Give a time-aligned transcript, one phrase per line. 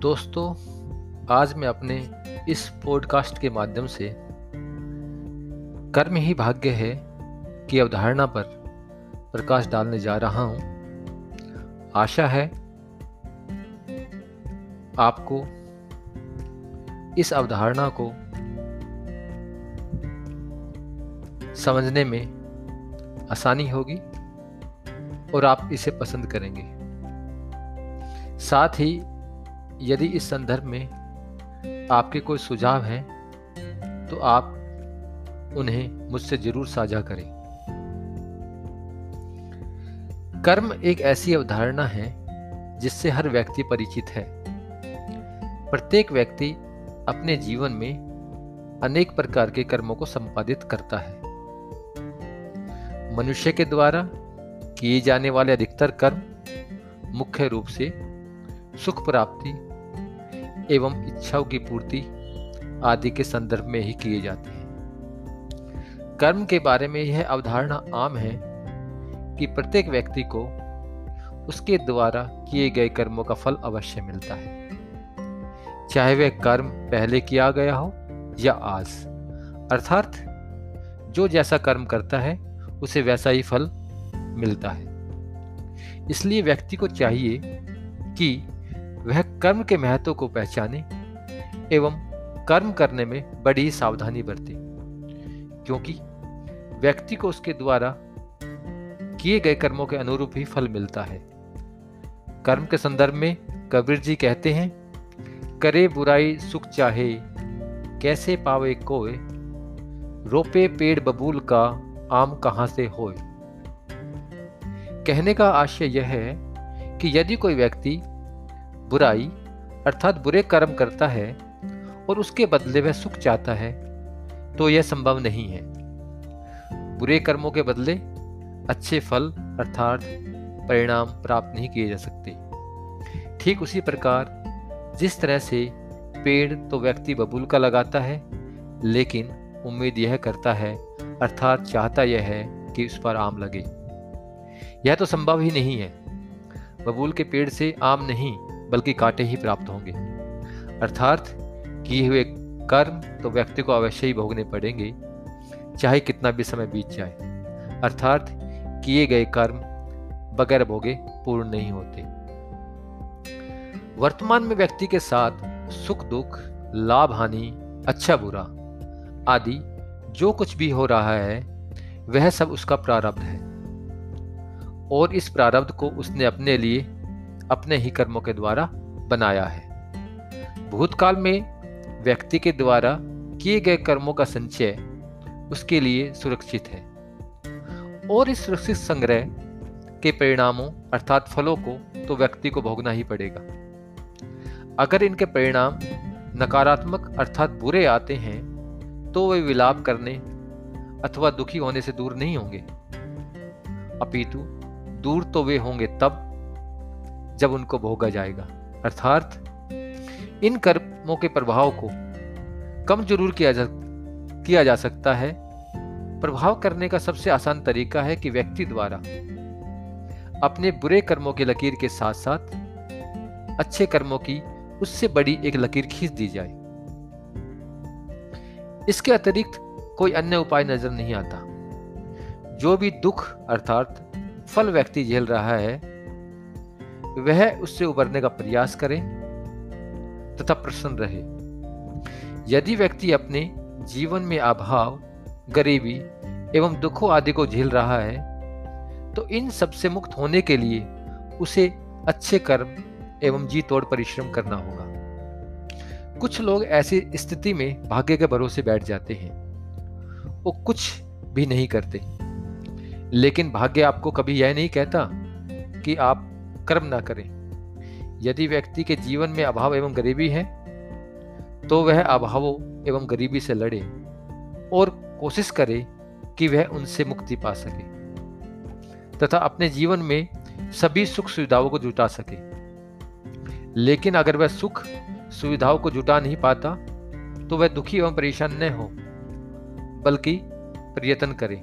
[0.00, 0.50] दोस्तों,
[1.30, 2.10] आज मैं अपने
[2.48, 4.16] इस पॉडकास्ट के माध्यम से
[5.94, 7.06] कर्म ही भाग्य है
[7.66, 8.42] की अवधारणा पर
[9.32, 10.58] प्रकाश डालने जा रहा हूँ।
[11.94, 12.46] आशा है
[14.98, 15.44] आपको
[17.18, 18.12] इस अवधारणा को
[21.54, 22.26] समझने में
[23.30, 23.96] आसानी होगी
[25.32, 26.80] और आप इसे पसंद करेंगे।
[28.38, 29.02] साथ ही
[29.80, 33.02] यदि इस संदर्भ में आपके कोई सुझाव हैं
[34.06, 34.56] तो आप
[35.56, 37.24] उन्हें मुझसे ज़रूर साझा करें।
[40.44, 42.06] कर्म एक ऐसी अवधारणा है,
[42.78, 44.24] जिससे हर व्यक्ति परिचित है।
[45.70, 46.50] प्रत्येक व्यक्ति
[47.08, 51.18] अपने जीवन में अनेक प्रकार के कर्मों को संपादित करता है।
[53.16, 54.02] मनुष्य के द्वारा
[54.80, 56.22] किए जाने वाले अधिकतर कर्म
[57.18, 57.92] मुख्य रूप से
[58.84, 59.52] सुख प्राप्ति
[60.70, 61.98] एवं इच्छाओं की पूर्ति
[62.84, 64.60] आदि के संदर्भ में ही किए जाते हैं।
[66.20, 68.40] कर्म के बारे में यह अवधारणा आम है
[69.36, 70.44] कि प्रत्येक व्यक्ति को
[71.48, 74.68] उसके द्वारा किए गए कर्मों का फल अवश्य मिलता है।
[75.90, 77.92] चाहे वह कर्म पहले किया गया हो
[78.40, 79.06] या आज।
[79.72, 80.12] अर्थात,
[81.10, 83.70] जो जैसा कर्म करता है, उसे वैसा ही फल
[84.16, 84.90] मिलता है।
[86.10, 87.40] इसलिए व्यक्ति को चाहिए
[88.02, 88.48] कि
[89.04, 90.78] वह कर्म के महत्व को पहचाने
[91.72, 91.98] एवं
[92.48, 94.54] कर्म करने में बड़ी सावधानी बरते,
[95.64, 95.92] क्योंकि
[96.80, 97.94] व्यक्ति को उसके द्वारा
[99.16, 101.18] किए गए कर्मों के अनुरूप ही फल मिलता है।
[102.46, 103.36] कर्म के संदर्भ में
[103.72, 104.70] कबीर जी कहते हैं,
[105.58, 107.14] करे बुराई सुख चाहे,
[108.02, 109.12] कैसे पावे कोय
[110.30, 111.64] रोपे पेड़ बबूल का
[112.12, 113.14] आम कहाँ से होए?
[115.06, 116.34] कहने का आशय यह है
[116.98, 118.00] कि यदि कोई व्यक्ति
[118.90, 119.30] बुराई
[119.86, 121.30] अर्थात बुरे कर्म करता है
[122.08, 123.72] और उसके बदले वह सुख चाहता है
[124.56, 125.60] तो यह संभव नहीं है।
[126.98, 127.94] बुरे कर्मों के बदले
[128.72, 130.00] अच्छे फल अर्थात
[130.68, 132.36] परिणाम प्राप्त नहीं किए जा सकते।
[133.38, 135.68] ठीक उसी प्रकार जिस तरह से
[136.24, 138.22] पेड़ तो व्यक्ति बबूल का लगाता है,
[138.84, 139.30] लेकिन
[139.66, 140.74] उम्मीद यह करता है
[141.22, 142.42] अर्थात चाहता यह है
[142.74, 143.64] कि उस पर आम लगे।
[144.86, 145.92] यह तो संभव ही नहीं है।
[146.86, 148.32] बबूल के पेड़ से आम नहीं
[148.70, 149.92] बल्कि कांटे ही प्राप्त होंगे।
[150.80, 151.28] अर्थात
[151.86, 152.24] किए हुए
[152.70, 154.94] कर्म तो व्यक्ति को अवश्य ही भोगने पड़ेंगे,
[155.78, 157.10] चाहे कितना भी समय बीत जाए।
[157.84, 158.26] अर्थात
[158.84, 159.54] किए गए कर्म
[160.36, 162.02] बगैर भोगे पूर्ण नहीं होते।
[163.96, 166.38] वर्तमान में व्यक्ति के साथ सुख, दुख,
[166.74, 167.48] लाभ, हानि
[167.88, 168.42] अच्छा बुरा
[169.32, 169.58] आदि
[170.12, 171.40] जो कुछ भी हो रहा है,
[172.08, 173.38] वह सब उसका प्रारब्ध है।
[174.92, 176.86] और इस प्रारब्ध को उसने अपने लिए
[177.50, 178.68] अपने ही कर्मों के द्वारा
[179.10, 179.68] बनाया है।
[180.70, 182.96] भूतकाल में व्यक्ति के द्वारा
[183.42, 184.76] किए गए कर्मों का संचय
[185.52, 186.80] उसके लिए सुरक्षित है
[188.10, 189.24] और इस सुरक्षित संग्रह
[190.02, 193.40] के परिणामों अर्थात फलों को तो व्यक्ति को भोगना ही पड़ेगा।
[194.78, 195.78] अगर इनके परिणाम
[196.42, 198.38] नकारात्मक अर्थात बुरे आते हैं
[199.12, 200.14] तो वे विलाप करने
[201.04, 202.58] अथवा दुखी होने से दूर नहीं होंगे।
[204.00, 204.38] अपितु
[205.02, 206.26] दूर तो वे होंगे तब
[207.40, 208.42] जब उनको भोगा जाएगा।
[208.84, 209.44] अर्थात,
[210.44, 211.88] इन कर्मों के प्रभाव को
[212.84, 213.66] कम ज़रूर किया जा
[214.42, 215.50] किया जा सकता है।
[216.20, 218.96] प्रभाव करने का सबसे आसान तरीका है कि व्यक्ति द्वारा
[220.42, 222.38] अपने बुरे कर्मों की लकीर के साथ साथ
[223.60, 224.42] अच्छे कर्मों की
[224.82, 226.48] उससे बड़ी एक लकीर खींच दी जाए।
[228.88, 229.52] इसके अतिरिक्त
[229.98, 231.38] कोई अन्य उपाय नज़र नहीं आता।
[232.56, 234.12] जो भी दुख, अर्थात
[234.48, 235.99] फल व्यक्ति झेल रहा है
[237.20, 238.96] वह उससे उबरने का प्रयास करे
[240.36, 241.40] तथा प्रसन्न रहे।
[242.56, 243.54] यदि व्यक्ति अपने
[243.88, 245.00] जीवन में अभाव,
[245.50, 245.96] गरीबी
[246.58, 248.30] एवं दुखों आदि को झेल रहा है
[249.14, 250.86] तो इन सबसे मुक्त होने के लिए
[251.40, 251.72] उसे
[252.08, 252.68] अच्छे कर्म
[253.22, 254.84] एवं जी तोड़ परिश्रम करना होगा।
[256.18, 259.40] कुछ लोग ऐसी स्थिति में भाग्य के भरोसे बैठ जाते हैं।
[260.42, 262.00] वो कुछ भी नहीं करते।
[263.16, 265.10] लेकिन भाग्य आपको कभी यह नहीं कहता
[265.80, 266.29] कि आप
[266.72, 267.28] कर्म ना करें।
[268.22, 270.44] यदि व्यक्ति के जीवन में अभाव एवं गरीबी है
[271.68, 272.54] तो वह अभावों
[272.88, 273.80] एवं गरीबी से लड़े
[274.72, 274.90] और
[275.20, 275.86] कोशिश करे
[276.38, 277.88] कि वह उनसे मुक्ति पा सके
[279.18, 280.28] तथा अपने जीवन में
[280.72, 282.38] सभी सुख सुविधाओं को जुटा सके।
[283.80, 284.82] लेकिन अगर वह सुख
[285.30, 286.74] सुविधाओं को जुटा नहीं पाता
[287.48, 288.88] तो वह दुखी एवं परेशान न हो,
[290.02, 290.38] बल्कि
[290.94, 291.62] प्रयत्न करे।